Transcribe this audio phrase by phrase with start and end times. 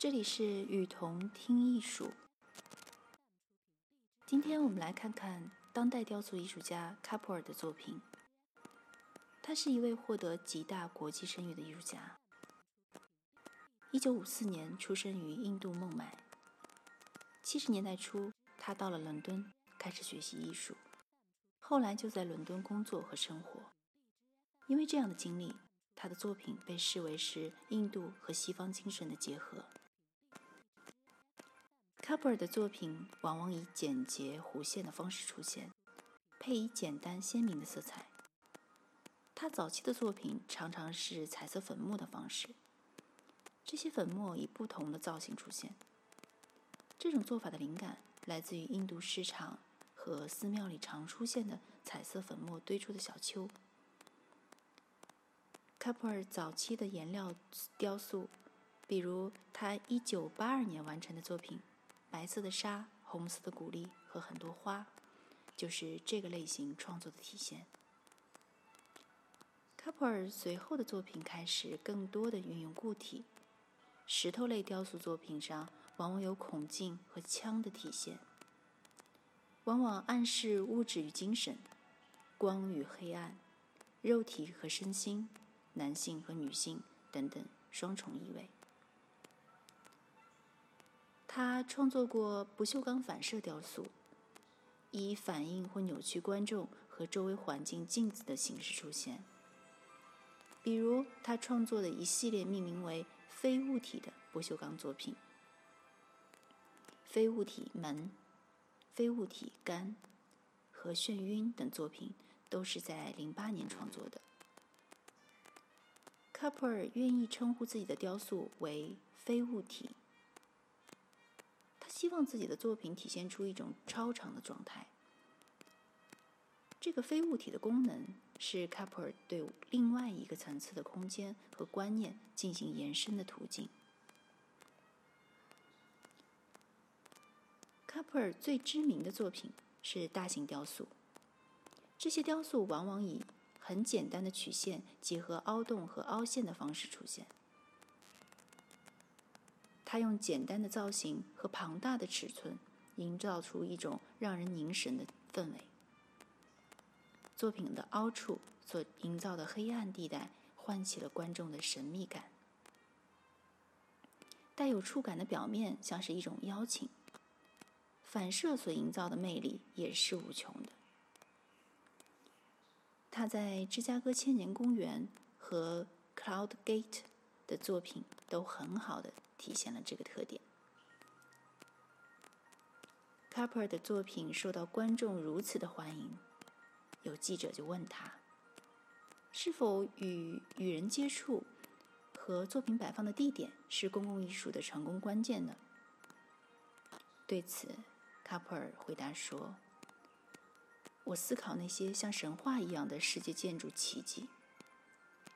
[0.00, 2.10] 这里是雨桐听艺术。
[4.24, 8.00] 今天我们来看看当代雕塑艺术家卡普尔的作品。
[9.42, 12.18] 他是一位获得极大国际声誉的艺术家。
[13.90, 16.24] 一九五四年出生于印度孟买。
[17.42, 20.74] 七十年代初，他到了伦敦，开始学习艺术。
[21.58, 23.60] 后来就在伦敦工作和生活。
[24.66, 25.54] 因为这样的经历，
[25.94, 29.62] 他的作品被视为是印度和西方精神的结合。
[32.02, 35.70] 卡普尔的作品往往以简洁弧线的方式出现，
[36.40, 38.06] 配以简单鲜明的色彩。
[39.34, 42.48] 他早期的作品常常是彩色粉末的方式，
[43.64, 45.74] 这些粉末以不同的造型出现。
[46.98, 49.58] 这种做法的灵感来自于印度市场
[49.94, 53.48] 和寺庙里常出现的彩色粉末堆出的小丘。
[55.78, 57.34] 卡普尔早期的颜料
[57.78, 58.28] 雕塑，
[58.88, 61.60] 比如他1982年完成的作品。
[62.10, 64.86] 白色的沙、红色的谷粒和很多花，
[65.56, 67.66] 就是这个类型创作的体现。
[69.76, 73.24] 卡普尔随后的作品开始更多的运用固体，
[74.06, 78.18] 石头类雕塑作品上往往有孔径和枪的体现，
[79.64, 81.58] 往往暗示物质与精神、
[82.36, 83.38] 光与黑暗、
[84.02, 85.30] 肉体和身心、
[85.74, 88.50] 男性和女性等等双重意味。
[91.32, 93.86] 他创作过不锈钢反射雕塑，
[94.90, 99.22] 以反映或扭曲观众和周围环境镜子的形式出现。
[100.60, 105.14] 比如，他创作的一系列命名为“非物体”的不锈钢作品
[107.06, 108.10] ，“非物体门”、
[108.92, 109.94] “非物体杆”
[110.72, 112.12] 和“眩晕”等作品
[112.48, 114.20] 都是在零八年创作的。
[116.32, 119.90] 卡普尔愿意称呼自己的雕塑为“非物体”。
[122.00, 124.86] 希望自己的作品体现出一种超常的状态。
[126.80, 128.06] 这个非物体的功能
[128.38, 133.68] 是卡普尔对另外一个层次的空间和观念进行延伸的途径。
[137.86, 140.88] 卡普尔最知名的作品是大型雕塑，
[141.98, 143.22] 这些雕塑往往以
[143.58, 147.26] 很简单的曲线结合凹洞和凹陷的方式出现。
[149.92, 152.56] 他用简单的造型和庞大的尺寸，
[152.94, 155.60] 营造出一种让人凝神的氛围。
[157.36, 162.22] 作品的凹处所营造的黑暗地带，唤起了观众的神秘感。
[164.54, 166.88] 带有触感的表面像是一种邀请，
[168.04, 170.68] 反射所营造的魅力也是无穷的。
[173.10, 175.84] 他在芝加哥千年公园和
[176.16, 177.00] Cloud Gate
[177.48, 179.12] 的作品都很好的。
[179.40, 180.38] 体现了这个特点。
[183.30, 186.18] 卡普尔的作品受到观众如此的欢迎，
[187.04, 188.12] 有记者就问他
[189.32, 191.42] ：“是否与与人接触
[192.18, 195.56] 和作品摆放的地点是公共艺术的成功关键呢？”
[197.26, 197.68] 对此，
[198.24, 199.54] 卡普尔回答说
[201.04, 204.28] ：“我思考那些像神话一样的世界建筑奇迹，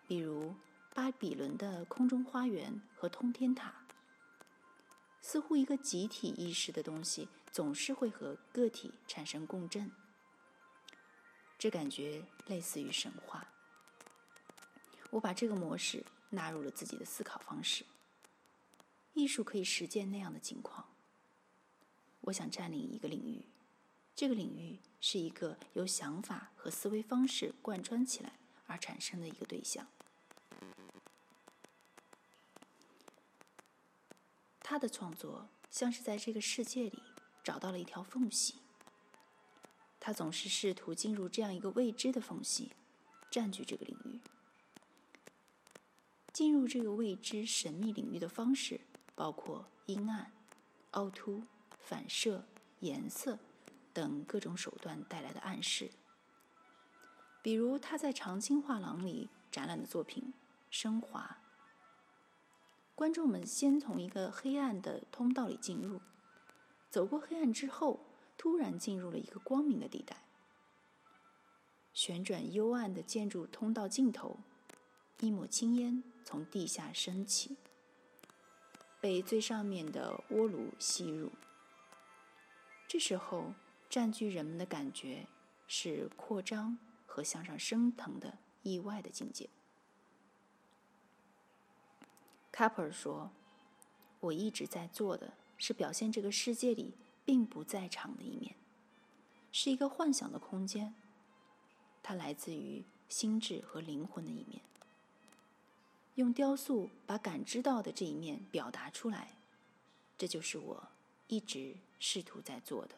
[0.08, 0.56] 比如
[0.92, 3.72] 巴比伦的空中花园和通天塔。”
[5.34, 9.90] 似乎一个集体意识的东西总是会和个体产生共振，
[11.58, 13.44] 这感觉类似于神话。
[15.10, 17.84] 我把这个模式纳入了自己的思考方式。
[19.14, 20.86] 艺术可以实践那样的境况。
[22.20, 23.44] 我想占领一个领域，
[24.14, 28.34] 这个领域是一个由想法和思维方式贯穿起来
[28.68, 29.84] 而产生的一个对象。
[34.66, 37.02] 他的创作像是在这个世界里
[37.42, 38.54] 找到了一条缝隙。
[40.00, 42.72] 他总是试图进入这样一个未知的缝隙，
[43.30, 44.20] 占据这个领域。
[46.32, 48.80] 进入这个未知神秘领域的方式
[49.14, 50.32] 包括阴暗、
[50.92, 51.42] 凹凸、
[51.78, 52.46] 反射、
[52.80, 53.38] 颜色
[53.92, 55.90] 等各种手段带来的暗示。
[57.42, 60.32] 比如他在长青画廊里展览的作品
[60.70, 61.38] 《升华》。
[62.94, 66.00] 观众们先从一个黑暗的通道里进入，
[66.90, 68.06] 走过黑暗之后，
[68.38, 70.24] 突然进入了一个光明的地带。
[71.92, 74.38] 旋转幽暗的建筑通道尽头，
[75.18, 77.56] 一抹青烟从地下升起，
[79.00, 81.32] 被最上面的锅炉吸入。
[82.86, 83.54] 这时候，
[83.90, 85.26] 占据人们的感觉
[85.66, 89.50] 是扩张和向上升腾的意外的境界。
[92.54, 93.32] 卡普尔说
[94.20, 98.54] ：“我一直在做的是表现这个世界里并不在场的一面，
[99.50, 100.94] 是一个幻想的空间。
[102.00, 104.60] 它来自于心智和灵魂的一面。
[106.14, 109.36] 用雕塑把感知到的这一面表达出来，
[110.16, 110.88] 这就是我
[111.26, 112.94] 一直试图在做的。